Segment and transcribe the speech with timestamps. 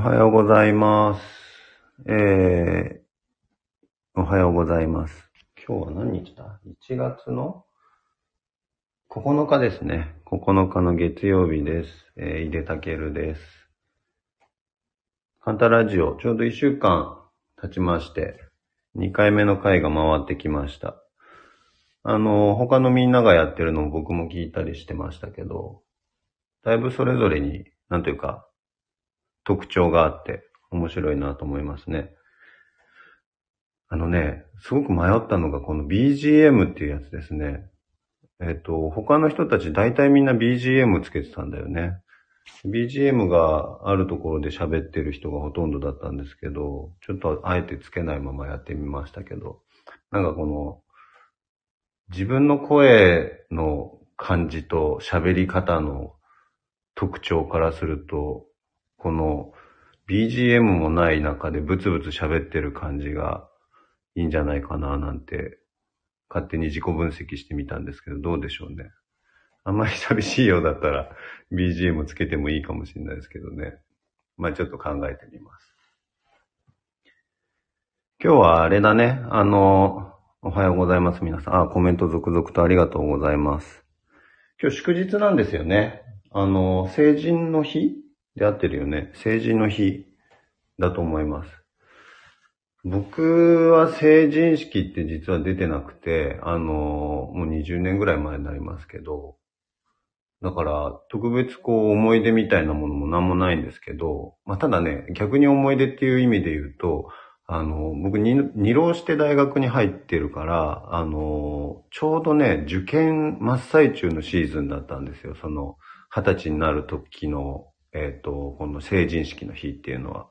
[0.00, 1.22] おはようございます。
[2.10, 5.30] えー、おはようございます。
[5.68, 7.66] 今日は何日だ ?1 月の
[9.10, 10.16] 9日ですね。
[10.24, 11.90] 9日の月曜日です。
[12.16, 13.42] えー、井出たけるです。
[15.42, 17.20] カンタラジオ、ちょうど1週間
[17.60, 18.40] 経ちまして、
[18.96, 20.96] 2回目の回が回ってきました。
[22.04, 25.82] あの、他のみんながやってるのを僕も聞いたりしてましたけど、
[26.64, 28.46] だいぶそれぞれに、なんというか、
[29.44, 32.14] 特徴があって面白いなと思いますね。
[33.88, 37.68] あのね、すごく迷ったのがこの BGM っていうやつですね。
[38.40, 42.00] えっ、と、他の人たち大体みんな BGM つけてたんだよね。
[42.64, 49.60] BGM があるところで喋ってる人がほとんどだったんですけど、ちょっとあえてつけないままやってみましたけど、
[50.10, 50.82] なんかこの、
[52.10, 56.14] 自分の声の感じと喋り方の
[56.94, 58.46] 特徴からすると、
[59.00, 59.52] この
[60.08, 63.48] BGM もない中でブツブツ喋ってる感じが
[64.14, 65.58] いいんじゃないかななんて
[66.28, 68.90] 勝手に自己分析してみたんですけど、どうでしょうね。
[69.64, 71.10] あんまり寂しいようだったら
[71.52, 73.74] BGM つけてもいいかもしれないですけどね。
[74.36, 75.74] まあちょっと考えてみます。
[78.22, 79.22] 今日はあれだね。
[79.30, 81.62] あの、おはようございます皆さん。
[81.62, 83.84] あ、コメント続々とありがとうございます。
[84.60, 86.02] 今日祝日なんですよね。
[86.30, 87.96] あの、成人の日
[88.40, 89.12] で合ってるよね。
[89.14, 90.06] 成人の日
[90.78, 91.50] だと思います。
[92.82, 96.64] 僕は成人式って実は出てなくて、あの、
[97.34, 99.36] もう20年ぐらい前になりますけど、
[100.40, 107.10] だから特別こう思い出みたいなものも何もないんですけど、まあただね、逆に思い出っていう意味で言うと、
[107.46, 115.34] あの、僕二浪して大学に入ってるから、あの、ちょうどね、受験真っ最中のシーズンだったんですよ。
[115.34, 115.76] その、
[116.08, 120.28] 二十歳になる時のえっ、と、この成人式の日っていうのは。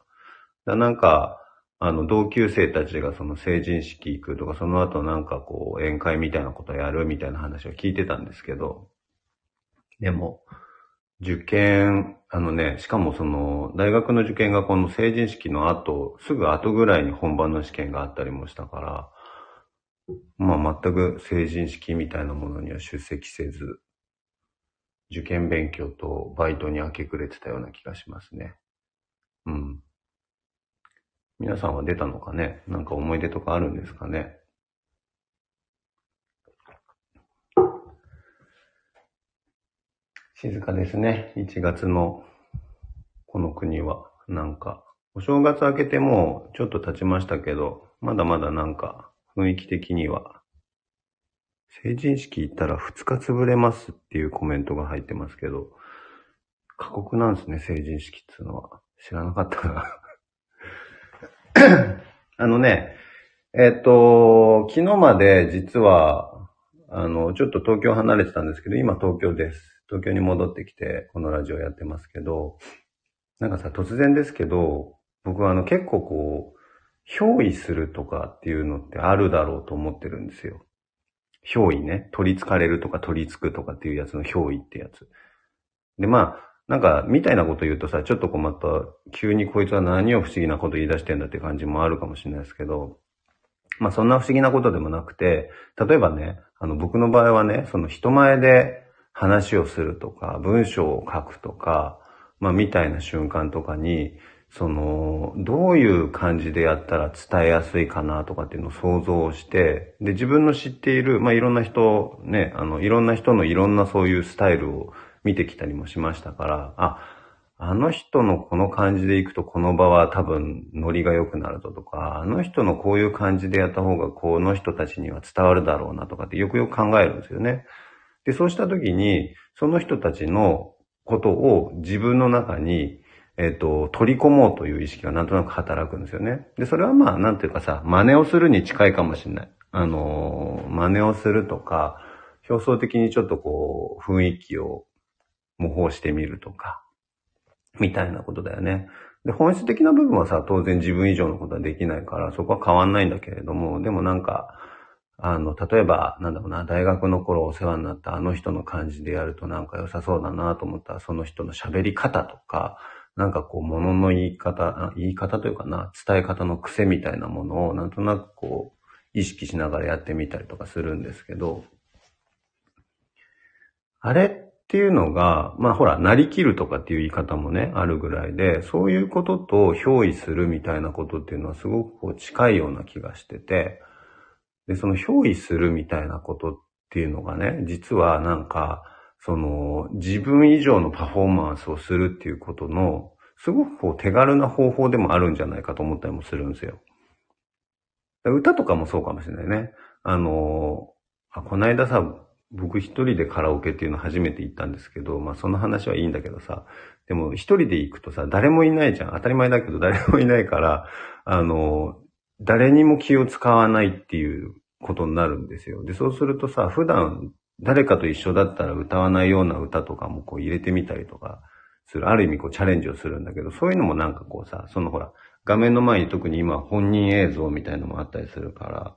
[0.66, 1.38] だなんか、
[1.80, 8.90] あの、同級生たちがその成人式行くとか、その後なんかこう、宴会みたいなことやるみたいな話を聞いてたんですけど、
[10.00, 10.42] でも、
[11.22, 19.10] 受験、あのね、しかもその、大学の受験がこの成人式の後、すぐ後ぐらいに本番の試験があったりもしたから、
[20.38, 23.80] まあ全く成人式みたいなものには出席せず、
[25.12, 28.56] 受験勉強とバイトに明け暮れてたような気がしますね。
[29.46, 29.80] うん。
[31.40, 32.64] 皆さんは出たのかね？
[32.68, 34.38] なんか思い出とかあるんですかね？
[40.36, 41.34] 静かですね。
[41.38, 42.24] 1月の
[43.26, 44.06] この国は。
[44.28, 50.39] なんか、お正月明けてもちょっと経ちましたけど、まだまだなんか雰囲気的には
[51.84, 55.68] 成人式行ったら2日潰れますっていうコメントが入ってますけど、
[56.78, 58.82] 過酷なんですね、成人式っていうのは。
[59.02, 59.86] 知らなかったな。
[62.38, 62.96] あのね、
[63.54, 66.48] えっ、と、昨日まで実は、
[66.90, 69.84] あの、ちょっと東京離れてたんですけど、今東京です。
[69.88, 72.58] 東京に戻ってきて、このラジオやってますけど、
[73.40, 76.60] なんかさ、突然ですけど、僕はあの結構こう、
[77.10, 80.66] 憑依するとかっていうのってあるだろうと思ってるんですよ。
[81.46, 82.10] 憑依ね。
[82.12, 85.08] 取り憑かれるとか取り憑くとかっていうやつの憑依ってやつ。
[85.98, 88.68] で、まあ、なんか、みたいなこと言うとさ、ちょっとこうまた、
[89.12, 93.00] 急にこいつは何を不思議なこと言い出してんだって感じもあるかもしれないですけど、
[93.80, 98.84] まあそんな不思議なことでもなくて、例えばね、あの僕の場合はね、その人前で
[99.14, 101.98] 話をするとか、文章を書くとか、
[102.40, 104.14] まあみたいな瞬間とかに、
[104.52, 114.94] その、どういう感じでやったら伝えやすいかなとかっていうのを想像して、で、自分の知っている、まあ、いろんな人、ね、あの、いろんな人のいろんなそういうスタイルを
[115.24, 117.00] 見てきたりもしましたから、あ、
[117.62, 127.66] あの人のこの感じでいくとこの場は多分ノリが良くなるぞとか、あの人のこういう感じでやった方がこの人たちには伝わるだろうなとかってよくよく考えるんですよね。
[128.24, 130.74] で、そうした時に、その人たちの
[131.04, 132.99] ことを自分の中に
[133.40, 136.50] えっ、と、取り込もうという意識がなんとなく働くんですよね。
[136.58, 139.52] で、それはまあ、なんていうかさ、真似をするに近いかもしれない。
[139.72, 142.02] あのー、真似をするとか、
[142.50, 144.84] 表層的にちょっとこう、雰囲気を
[145.58, 146.84] 模倣してみるとか、
[147.80, 148.90] みたいなことだよね。
[149.24, 154.60] で、本質的な部分はさ、当然自分以上のことはできないから、そこは変わんないんだけれども、でもなんか、
[155.18, 162.78] あの、例えば、なんだろうな、大学の頃お世話になったあの人の感じでやるとなんか良さそうだなと思ったら、その人の喋り方とか、
[163.20, 171.66] なんかこう、もの言い方、言い方というかな、伝え方の癖みたいなものを、なんとなくこう、意識しながらやってみたりとかするんですけど、
[174.00, 183.82] あれっていうのが、まあほら、なりきるとかっていう言い方もね、あるぐらいで、そういうことと憑依するみたいなことっていうのはすごくこう近いような気がしてて、
[184.70, 186.58] で、その憑依するみたいなことっ
[186.90, 188.84] ていうのがね、実はなんか、
[189.20, 196.80] その、自分以上のパフォーマンスをするっていうことの、すごくこう手軽な方法でもあるんじゃないかと思ったりもするんですよ。
[198.26, 199.72] 歌とかもそうかもしれないね。
[200.04, 200.94] あの、
[201.32, 202.04] あこの間さ、
[202.52, 206.66] 僕一人でカラオケっていうの初めて行ったんですけど、まあその話はいいんだけどさ、
[207.08, 209.12] でも一人で行くとさ、誰もいないじゃん。
[209.12, 210.86] 当たり前だけど誰もいないから、
[211.26, 212.00] あの、
[212.42, 215.84] 誰にも気を使わないっていうことになるんですよ。
[215.84, 217.32] で、そうするとさ、普段
[217.62, 221.42] 誰かと一緒だったら歌わないような歌とかもこう入れてみたりとか
[221.88, 222.10] する。
[222.10, 225.12] ある意味こうチャレンジをするんだけど、そういうのもなんかこうさ、そのほら、
[225.46, 228.96] 画面の前に特に今本人映像みたいのもあったりするから、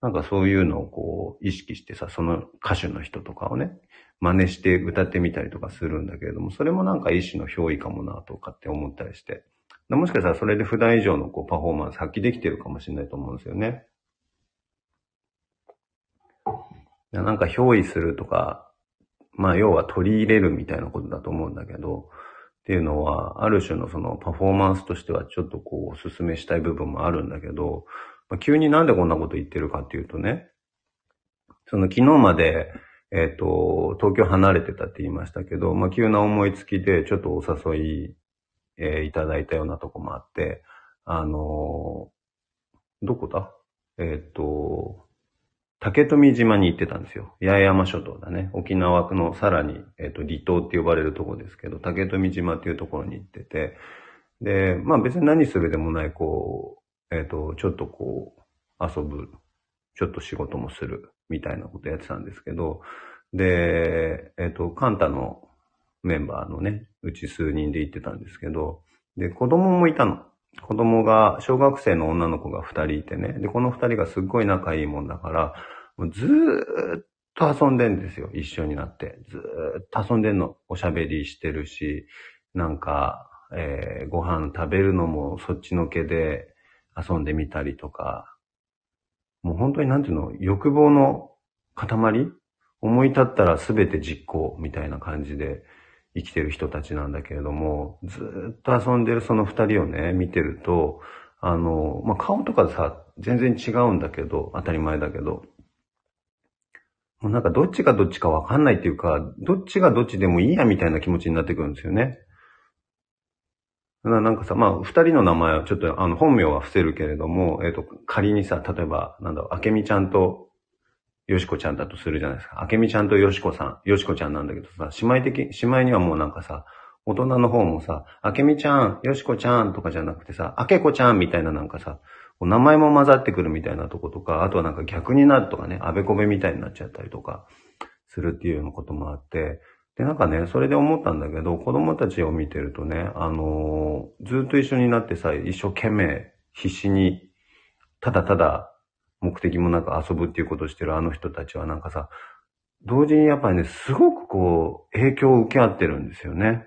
[0.00, 3.72] なんかそういうのをこう意識してさ、その歌手の人とかをね、
[4.20, 9.44] 真似して歌ってみたりとかするんだけれども、それもなんか一種の憑依かもなとかって思ったりして。
[9.90, 13.84] もしかしたらそれで普段以上のこうパフォーマンス発揮できてるかもしれないと思うんですよね。
[17.22, 18.70] なんか憑依するとか、
[19.32, 22.08] まあ要は取り入れるみたいなことだと思うんだけど、
[22.62, 27.84] っていうのは、ある種のそのパフォーマンスとしてはちょっとこうお勧めしたい部分もあるんだけど、
[28.30, 30.48] まあ、急になんでこんなこと言ってるかっていうとね、
[31.66, 32.72] その昨日まで、
[33.10, 37.42] えっ、ー、と、東京離れてたって言いましたけど、まあ、急な思いつきでちょっとお
[37.74, 38.16] 誘い、
[38.78, 40.64] えー、いただいたようなとこもあって、
[41.04, 43.52] あのー、どこだ？
[43.98, 45.03] えっ、と、
[45.80, 47.36] 竹富島に行ってたんですよ。
[47.40, 48.50] 八重山諸島だね。
[48.52, 53.76] 沖縄区のさらに、えっ、と、離島って呼ばれるところですけど、竹富島っていうところに行ってて、
[54.40, 56.78] で、まあ別に何するでもない、こ
[57.10, 59.28] う、えっ、と、ちょっとこう、遊ぶ、
[59.94, 62.80] ちょっと仕事もする、みたいなことやってたんですけど、
[63.32, 65.48] で、えっ、と、カンタの
[66.02, 68.82] メンバーのね、うち数人で行ってたんですけど、
[69.16, 70.22] で、子供もいたの。
[70.62, 73.34] 子供が、小学生の女の子が二人いてね。
[73.40, 75.54] で、この二人がすっごい仲いいもんだから、
[75.96, 77.04] もうずーっ
[77.34, 78.30] と遊んでんですよ。
[78.34, 79.18] 一緒になって。
[79.28, 79.40] ずー
[79.80, 80.56] っと遊んでんの。
[80.68, 82.06] おしゃべりしてるし、
[82.54, 86.48] なんか、えー、ご飯食べるのもそっちのけで、
[86.96, 88.36] 遊んでみたりとか、
[89.42, 91.32] もう本当になんていうの、欲望の
[91.74, 92.28] 塊？
[92.80, 95.62] 思い立ったら全て実行みたいな感じで
[96.16, 101.00] 生きてる人たちなんだけれども、ずっと遊んでるその二人をね、見てると、
[101.40, 105.44] あの、まあ、顔とかさ、全然違うんだけど、当たり前だけど、
[107.20, 112.18] もうなんかどっちがどっちかわかんないっていうか、どっちがどっちでもいいやみたいな気持ちになってくるんですよね。
[114.04, 120.48] なんかさ、まあ、二人の名前はちょっと、あの、本名は伏せるけれども、えっ、ー、と、仮にさ、例えば、なんだろう、あけみちゃんと、
[121.26, 122.62] よしこちゃんだとするじゃないですか。
[122.62, 126.64] あけみちゃんとよしこさん、よしこちゃんなんだけどさ、姉妹的、姉妹にはもうなんかさ、
[127.06, 131.98] 大人の方もさ、あけみちゃん、よしこちゃんとかじゃなくてさ、あけこちゃんみたいななんかさ、
[132.40, 137.46] 名前も混ざってくるみたいなとことか、あとはなんか逆になるとかね、あべこべみたいになっちゃったりとか、
[138.08, 139.60] するっていうようなこともあって、
[139.96, 147.30] で、なんかね、それで思ったんだけど、子供たちを見てるとね、あのー、ずっと一緒になってさ、一生懸命、必死に、
[148.00, 148.73] ただただ、
[149.24, 152.10] 目的もなく遊ぶっていうことをしてるあの人たちはなんかさ、
[152.84, 156.66] 同時にやっぱりね、すごくこう、影響を受け合ってるんですよね。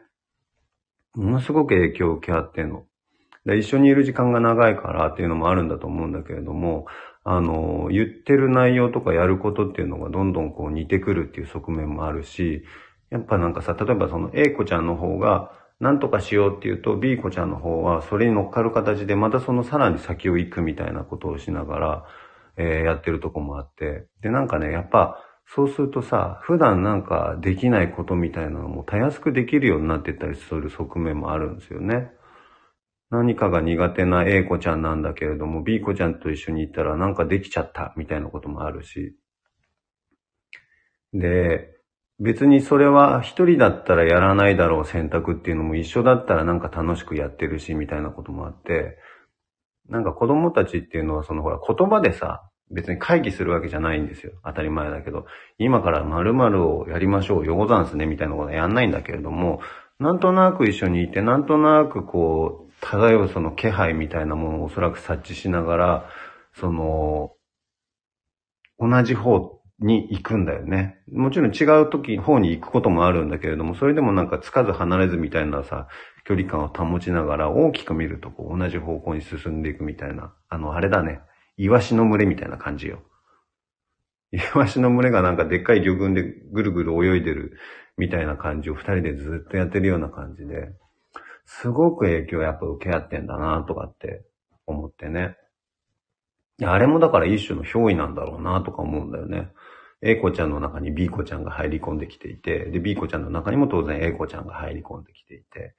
[1.13, 2.86] ものすごく影響を受け合ってんの。
[3.46, 6.86] で一緒にいる時間が長いからっていうのもあるんだと思うんだけれども、
[7.24, 12.63] あの、言ってる内容とかやることっていうのがどんどんこう似てくるっていう側面もあるし、
[13.10, 22.05] やっぱなんかさ、例えばその A 子ちゃんの方が、何とかしようっていうと B 子ちゃんの方はそれに乗っかる形でまたそのさらに先を行くみたいなことをしながら、
[22.58, 24.08] えー、やってるとこもあって。
[24.22, 32.12] で、なんかね、やっぱそうするとさ、普段なんかできないことみたいなのもたやすくできるようになってったりする側面もあるんですよね。
[33.10, 39.16] 何かが苦手な A 子ちゃんなんだけれども、B 子ちゃんと一緒に行ったらなんかできちゃったみたいなこともあるし。
[41.14, 41.70] で、
[42.20, 48.98] 別にそれは一人だったらやらないだろう選択っていうのも一緒だったらなんか楽しくやってるし、みたいなこともあって、
[49.89, 54.34] なんか子供たちっていうのはそのほら言葉でさ、別に会議するわけじゃないんですよ。
[54.44, 55.25] 当たり前だけど。
[55.58, 57.46] 今から〇〇をやりましょう。
[57.46, 58.06] よござんすね。
[58.06, 59.62] みたいなことはやんないんだけれども、
[60.00, 66.10] なんとなく一緒にいて、なんとなくこう、漂うその気配みたいなものをおそらく察知しながら、
[66.53, 67.32] その、
[68.79, 71.00] 同じ方に行くんだよね。
[71.12, 75.88] もちろん違う時、方に行くこともあるんだけれども、それでもなんかつかず離れずみたいなさ、
[76.25, 80.34] 距離感を保ちながら大きく見るとこう同じ方向に進んでいくみたいな。
[80.50, 81.22] あの、あれだね。
[81.57, 83.01] イワシの群れみたいな感じよ。
[84.31, 87.57] イワシの群れがなんかでっかい魚群でぐるぐる泳いでる
[87.98, 90.72] みたいな感じを二人でずっとやってるような感じで、
[91.46, 94.25] すごく影響やっぱ受け合ってんだなとかって
[94.65, 95.38] 思ってね。
[96.64, 99.52] あれもだから一種の憑依なんだろうなとか思うんだよね。
[100.02, 105.76] A 子ちゃんの中に B 子ちゃんが入り込んできていて、で、B 子ちゃんの中にも当然 A 子ちゃんが入り込んできていて、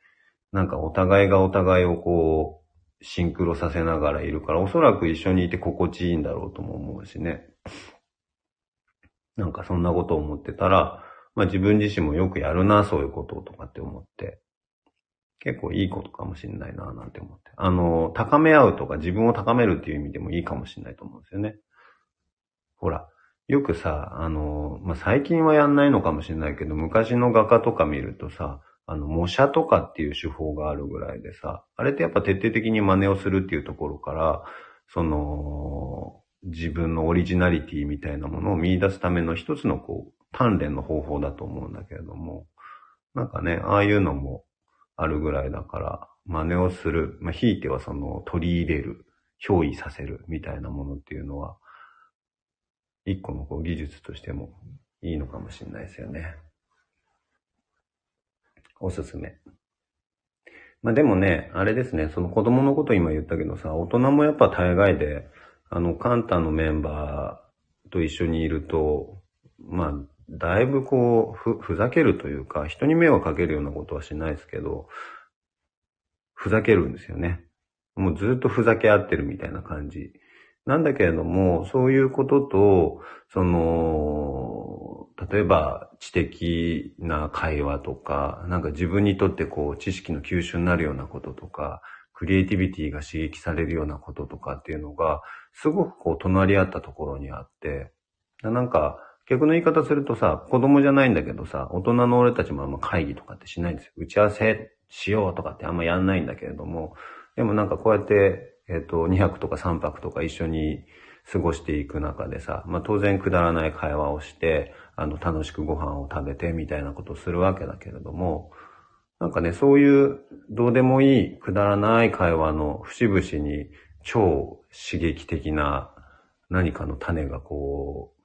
[0.52, 2.62] なんかお互いがお互いをこ
[3.00, 7.46] う、シンクロさせながらいるから、おそらく一緒にいて心地いいんだろうとも思うしね。
[9.36, 11.04] なんかそんなことを思ってたら、
[11.36, 14.40] まあ自分自身もよくやるな、そういうこととかって思って、
[15.40, 17.50] 結構いいことかもしれないな、なんて思って。
[17.56, 21.56] あの、高め合うとか自分を高めるっていう意味でもいいかもしれないと思うんですよね。
[22.76, 23.08] ほら、
[23.46, 34.42] よくさ、あの、まあ、最近はやんないのかもしれないけど、昔の画家とか見るとさ、あの、模写とかっていう手法があるぐらいでさ、あれってやっぱ徹底的に真似をするっていうところから、
[34.92, 42.46] その、自分のオリジナリティみたいなものを見出すための一つのこう、鍛錬の方法だと思うんだけれども、
[43.14, 44.44] なんかね、ああいうのも
[44.98, 49.06] あるぐらいだから、真似をする、まあ、ひいてはその取り入れる、
[49.40, 51.56] 憑依させるみたいなものっていうのは、
[53.04, 54.50] 一個のこう技術としても
[55.00, 56.34] いいのかもしれないですよね。
[58.80, 59.36] おすすめ。
[60.82, 65.28] まあでもね、あれですね、その子供のこと今言ったけどさ、大人もやっぱ大概で、
[65.70, 69.22] あの、カンタのメンバーと一緒にいると、
[69.60, 69.92] まあ、
[70.30, 74.88] だいぶこう、ふ、ふざけるというか、人に迷惑かけるようなことはしないですけど、
[76.34, 77.44] ふざけるんですよね。
[77.96, 80.12] もうずっとふざけ合ってるみたいな感じ。
[80.66, 83.00] なんだけれども、そういうことと、
[83.32, 91.80] その、例えば知的な会話とか、なんか自分にとってこう知識の吸収になるようなこととか、
[92.12, 95.22] クリエイティビティが刺激されるようなこととかっていうのが、
[95.54, 97.92] すごくこう隣り合ったところにあって、
[98.42, 103.92] なんか逆の言い方するとさ、子供じゃないんだけどさ、大人の俺たちもあんま会議とかってしないんですよ。
[103.96, 106.94] 打ち合わせしようとかってあんまやんないんだけれども、
[107.36, 110.84] でもなんかこうやってえっ、と、2泊とか3泊とか一緒に
[111.30, 118.50] 過ごしていく中でさ、まあ当然くだらない会話をして、あの、楽しくご飯を食べてみたいなことをするわけだけれども、
[119.20, 120.20] なんかね、そういう
[120.50, 123.70] どうでもいいくだらない会話の節々に
[124.02, 125.90] 超刺激的な
[126.50, 128.17] 何かの種がこう、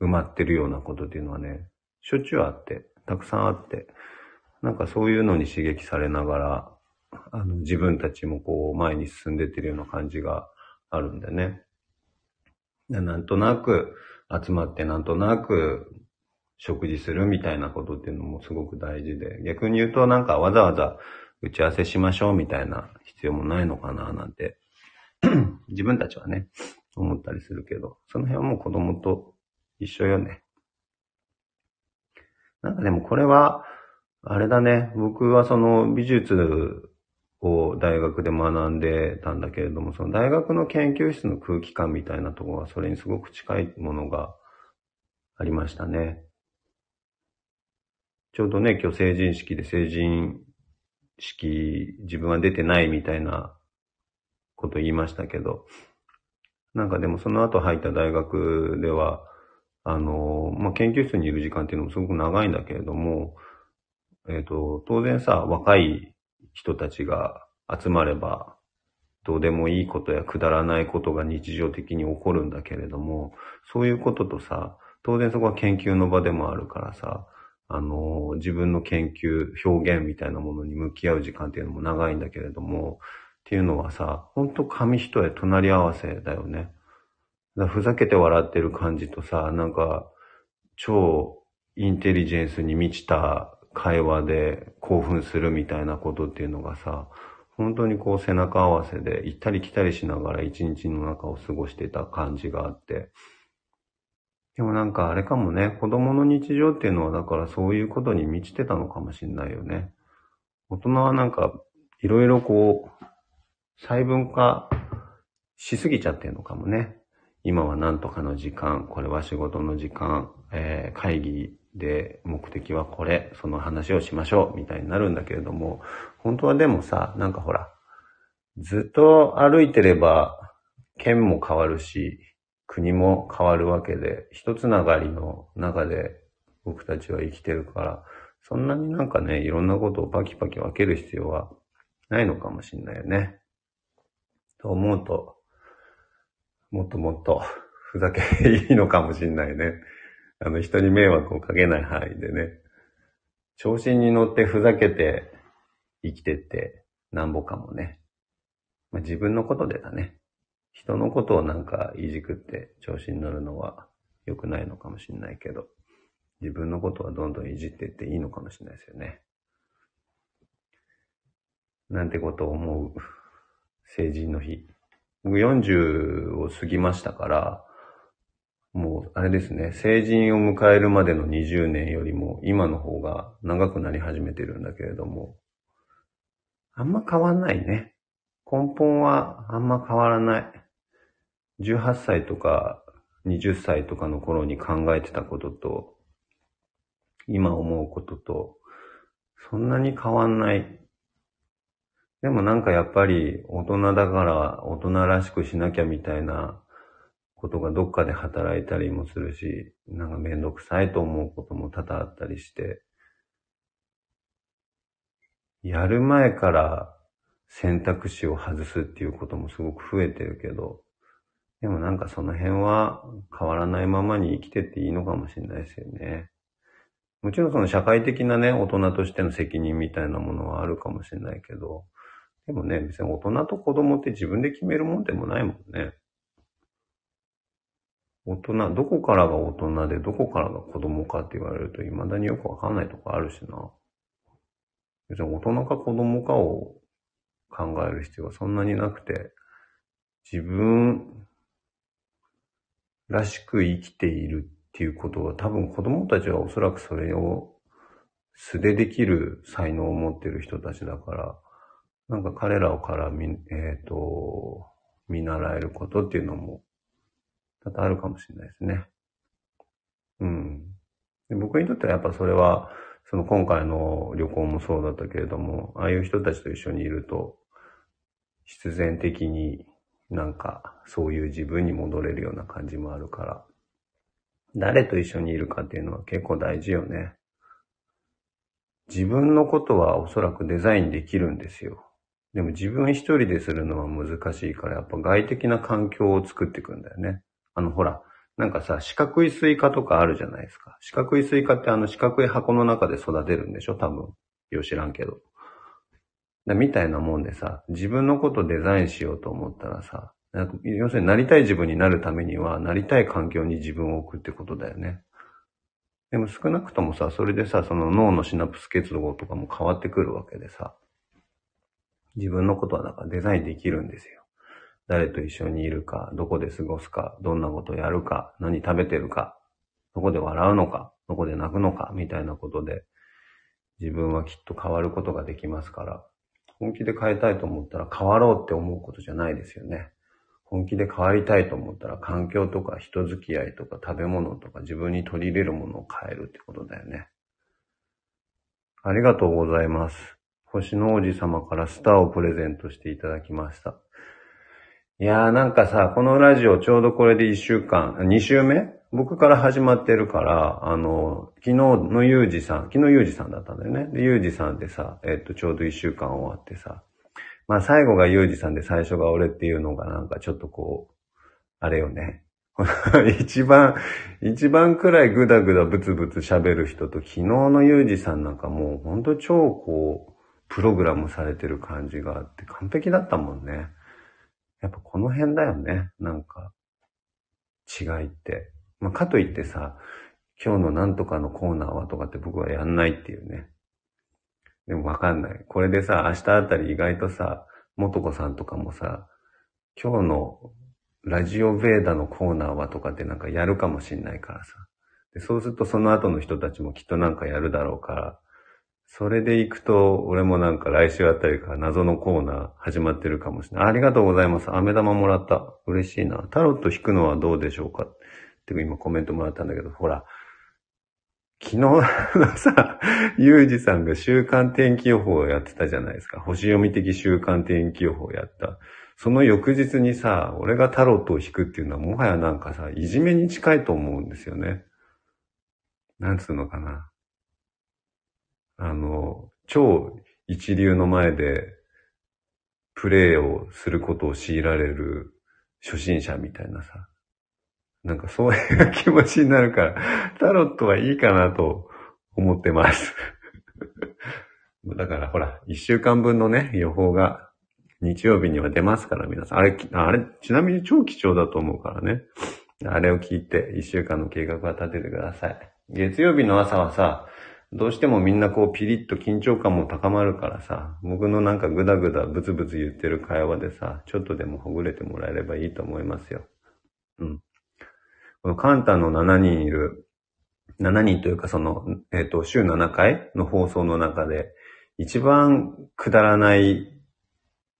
[0.00, 1.68] 埋まってるようなことっていうのはね、
[2.02, 3.86] しょっちゅうあって、たくさんあって、
[4.62, 6.70] なんかそういうのに刺激されながら、
[7.32, 10.48] あの、自分たちもこう、前に進んでってるような感じが
[10.90, 11.62] あるんでね。
[12.88, 13.94] なんとなく
[14.44, 15.90] 集まってなんとなく
[16.58, 20.96] 食事するみたいなことっていうのもすごく大事で、逆に言うとなんかわざわざ
[21.42, 24.58] 打ち合わせしましょうみたいな必要もないのかななんて
[25.68, 26.48] 自分たちはね、
[26.96, 29.33] 思ったりするけど、その辺はもう子供と
[29.78, 30.42] 一緒よね。
[32.62, 33.64] なんかでもこれは、
[34.22, 36.88] あれだね、僕はその美術
[37.40, 44.34] を大学で学んでたんだけれども、その大学の研究室の空気感みたいなところはそれにすごく近いものが
[45.36, 46.22] ありましたね。
[48.32, 50.40] ちょうどね、今日成人式で成人
[51.18, 53.54] 式自分は出てないみたいな
[54.56, 55.66] こと言いましたけど、
[56.72, 59.20] なんかでもその後入った大学では、
[59.84, 63.36] あの、まあ、研究室にいる時間っていうのもすごく長いんだけれども、
[64.28, 66.14] えっ、ー、と、当然さ、若い
[66.54, 68.56] 人たちが集まれば、
[69.24, 73.32] どうでもいいことやくだらないことが日常的に起こるんだけれども、
[73.72, 77.26] そういうこととさ、当然そこは研究の場でもあるからさ、
[77.68, 82.98] あの、自分の研究、表現みたいなものに向き合う時間っていうのも長いんだけれども、
[83.40, 86.70] っていうのはさ、ほんと紙一重隣り合わせだよね。
[87.56, 90.10] ふざけて笑ってる感じとさ、なんか、
[90.76, 91.44] 超
[91.76, 97.08] インテリジェンスに満ちた会話で興奮するみたいなことっていうのがさ、
[97.56, 103.10] 本当にこう背中合わせで行ったり来たりしながら一日の中を過ごしてた感じがあって。
[104.56, 109.92] でもなんかあれかもね、子供の日常っていうのはだからそういうことに満ちてたのかもしんないよね。
[110.68, 111.52] 大人はなんか
[112.02, 113.04] いろいろこう
[113.80, 114.68] 細分化
[115.56, 117.03] しすぎちゃってるのかもね。
[117.46, 125.82] 今は何とかの時間、これは仕事の時間、えー、会議で、目的はこれ、その話をしましょう、みたいになるんだけれども、
[126.18, 127.70] 本当はでもさ、なんかほら、
[128.56, 130.38] ずっと歩いてれば、
[130.96, 132.18] 県も変わるし、
[132.66, 136.16] 国も変わるわけで、一つながりの中で
[136.64, 138.04] 僕たちは生きてるから、
[138.40, 141.50] そんなになんかね、いろんなことをパキパキ分ける必要は
[142.08, 143.38] ないのかもしんないよね。
[144.58, 145.33] と思うと、
[146.74, 147.40] もっともっと
[147.92, 149.80] ふざけいいのかもしんないね。
[150.40, 152.58] あの、人に迷惑をかけない範囲でね。
[153.54, 155.32] 調子に乗ってふざけて
[156.02, 158.00] 生きてってなんぼかもね。
[158.90, 160.18] まあ、自分のことでだね。
[160.72, 163.88] 人のことをなんかいじくって調子に乗るのは
[164.26, 165.68] 良くないのかもしれないけど、
[166.40, 169.20] 自分のことはどんどんいじってっていいのかもしれないですよね。
[171.88, 172.94] なんてことを思う？
[173.84, 174.66] 成人の日。
[175.24, 175.38] 僕
[176.44, 177.64] を過ぎましたから、
[178.72, 185.36] もう、あれですね、成人を迎えるまでの20年よりも、今の方が長くなり始めてるんだけれども、
[186.74, 187.94] あんま変わんないね。
[188.50, 190.52] 根本はあんま変わらない。
[191.60, 192.84] 18歳とか
[193.26, 195.94] 20歳とかの頃に考えてたことと、
[197.26, 198.56] 今思うことと、
[199.50, 200.83] そんなに変わんない。
[202.24, 206.58] でもなんかやっぱり大人だから大人らしくしなきゃみたいな
[207.34, 212.80] ことがどっかで働いたりもするし、なんかめんどくさいと思うことも多々あったりして、
[215.62, 216.96] やる前から
[217.50, 220.80] 選択肢を外すっていうこともすごく増えてるけど、
[221.60, 223.02] でもなんかその辺は
[223.38, 226.30] 変わらないままに生きてっていいのかもしれないですよね。
[227.20, 231.84] もちろんその社会的なね、大人としての責任みたいなものはあるかもしれないけど、
[232.46, 235.94] でもね、別に大人と子供って自分で決めるもんでもないもんね。
[238.26, 243.70] 大人、どこからが大人でどこからが子供かって言われると未だによくわかんないとこあるしな。
[245.08, 246.74] 別に大人か子供かを
[247.50, 249.32] 考える必要はそんなになくて、
[250.30, 251.26] 自分
[253.08, 257.54] らしく生きているっていうことは多分子供たちはおそらくそれを
[258.34, 261.38] 素でできる才能を持っている人たちだから、
[262.08, 264.66] なんか彼らをから見、えっ、ー、と、
[265.08, 266.62] 見習えることっていうのも
[267.62, 268.84] 多々あるかもしれないですね。
[270.20, 270.62] うん。
[271.28, 272.70] で僕にとってはやっぱそれは、
[273.10, 277.36] その今回の旅行もそうだったけれども、ああいう人たちと一緒にいると、
[278.44, 279.66] 必然的に
[280.10, 283.44] なんかそういう自分に戻れるような感じもあるから、
[284.56, 287.14] 誰と一緒にいるかっていうのは結構大事よね。
[288.88, 291.83] 自分のことはおそらくデザインできるんですよ。
[292.34, 297.22] でも自分一人でするのは難しいから、やっぱ外的な環境を作っていくんだよね。
[297.54, 298.02] あの、ほら、
[298.36, 300.76] なんかさ、四角いスイカとかあるじゃないですか。
[300.80, 303.76] 四角いスイカってあの四角い箱の中で育てるんでしょ？
[303.76, 304.12] 多分。
[304.50, 305.20] よ、知らんけど。
[306.46, 310.12] みたいなもんでさ、自分のことデザインしようと思ったらさ、
[310.64, 315.00] 要するになりたい自分になるためには、なりたい環境に自分を置くってことだよね。
[316.10, 320.74] でも少なくともさ、それでさ、その脳のシナプス結合とかも変わってくるわけでさ、
[322.16, 324.22] 自分のことはだからデザインできるんですよ。
[324.86, 329.38] 誰と一緒にいるか、どこで過ごすか、どんなことをやるか、何食べてるか、
[329.94, 332.84] どこで笑うのか、どこで泣くのか、みたいなことで、
[333.80, 336.04] 自分はきっと変わることができますから、
[336.58, 339.90] 本気で変えたいと思ったら変わろうって思うことじゃないですよね。
[340.44, 347.08] 本気で変わりたいと思ったら環境とか人付き合いとか食べ物とか自分に取り入れるものを変えるってことだよね。
[348.82, 350.13] ありがとうございます。
[350.54, 353.74] 星の王子様からスターをプレゼントしていただきました。
[355.00, 358.72] いやーなんかさ、このラジオちょうどこれで1週間、2週目？
[358.92, 363.86] 僕から始まってるから、あの、昨日のゆうじさん、昨日ゆうじさんだったんだよね。
[363.92, 366.84] で、ゆうじさんでさ、えっと、ちょうど1週間終わってさ、
[367.48, 371.14] まあ最後がゆうじさんで最初が俺っていうのがなんかちょっとこう、
[371.58, 372.22] あれよね。
[373.18, 373.74] 一番、
[374.22, 380.13] 一番くらいぐだぐだブツブツ喋る人と昨日のゆうじさんなんかもうほんと超こう、
[380.54, 383.66] プログラムされてる感じがあって完璧だったもんね。
[384.60, 385.90] やっぱこの辺だよね。
[385.98, 386.52] なんか、
[387.80, 388.52] 違いって。
[388.78, 389.76] まあ、かといってさ、
[390.42, 393.48] 今日のなんとかのコーナーはとかって僕はやんないっていうね。
[394.68, 395.44] でもわかんない。
[395.48, 399.08] これでさ、明日あたり意外とさ、もとこさんとかもさ、
[399.82, 400.52] 今日の
[401.02, 404.52] ラジオベーダのコーナーはとかってなんかやるかもしんないからさ。
[405.14, 408.20] でそうするとその後の人たちもきっとなんかやるだろうから、
[408.86, 413.68] それで行くと、俺もなんか来週あたりから謎のコーナー始まってるかもしれない。
[413.68, 414.54] ありがとうございます。
[414.54, 415.52] 飴玉もらった。
[415.66, 416.18] 嬉しいな。
[416.30, 417.84] タロット引くのはどうでしょうか？
[417.84, 417.96] っ
[418.46, 420.04] て今コメントもらったんだけど、ほら、
[421.42, 421.82] 昨日の
[422.36, 422.78] さ、
[423.18, 426.20] ゆうじさんが週間天気予報をやってたじゃないですか。
[426.20, 428.58] 星読み的週間天気予報をやった。
[428.96, 434.62] その翌日にさ、俺がタロットを引くっていうのはもはやなんかさ、いじめに近いと思うんですよね。
[435.98, 436.88] なんつうのかな。
[438.56, 441.52] あの、超一流の前で
[442.74, 445.14] プレイをすることを強いられる
[445.62, 446.88] 初心者みたいなさ。
[447.84, 449.82] なんかそういう気持ちになるから、
[450.18, 451.68] タロットはいいかなと
[452.16, 452.94] 思ってます。
[454.76, 457.30] だからほら、一週間分のね、予報が
[457.82, 459.38] 日曜日には出ますから皆さん。
[459.38, 462.02] あれ、あれ、ちなみに超貴重だと思うからね。
[462.66, 465.38] あれを聞いて一週間の計画は立ててください。
[465.68, 467.06] 月曜日の朝はさ、
[467.54, 476.22] どうしてもみんなこうピリッと緊張感も高まるからさ、僕のなんかグダグダブツブツ言ってる会話でさ、ちょっとでもほぐれてもらえればいいと思いますよ。
[476.98, 477.20] うん。
[478.22, 479.86] このカンタの7人いる、
[480.60, 484.32] 7人というかその、えっ、と、週7回の放送の中で、
[484.76, 486.72] 一番くだらない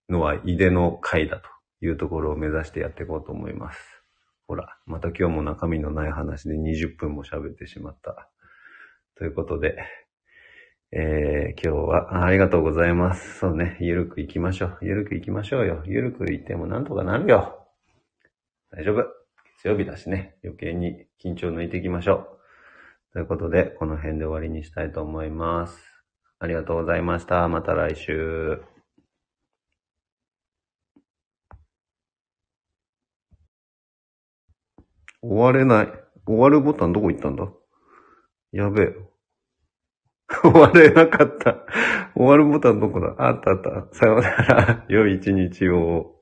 [0.09, 1.49] のは井出の回だと
[1.87, 3.79] いうところを目指してやっていこうと思います。
[4.49, 8.29] ほら、また今日も中身のない話で20分も喋ってしまった。
[9.17, 9.77] ということで、
[10.91, 13.39] えー、今日はありがとうございます。
[13.39, 14.79] そうね、ゆるく行きましょう。
[14.83, 15.83] ゆるく行きましょうよ。
[15.87, 17.67] ゆるく行ってもなんとかなるよ。
[18.71, 19.05] 大丈夫。
[19.59, 22.39] 月曜日だしね、余計に緊張抜いていきましょ
[23.11, 23.13] う。
[23.13, 25.79] ということで、この辺で終わりにしたいと思います。
[26.41, 27.49] ありがとうございました。
[27.49, 28.61] また来週。
[35.23, 35.93] 終われない。
[36.27, 37.49] 終わるボタンどこ行ったんだ？
[38.55, 38.95] やべえ。
[40.43, 41.57] 終われなかった。
[42.15, 43.17] 終わるボタンどこだ？
[43.19, 43.97] あったあった。
[43.97, 44.85] さようなら。
[44.89, 46.14] 良い一日を。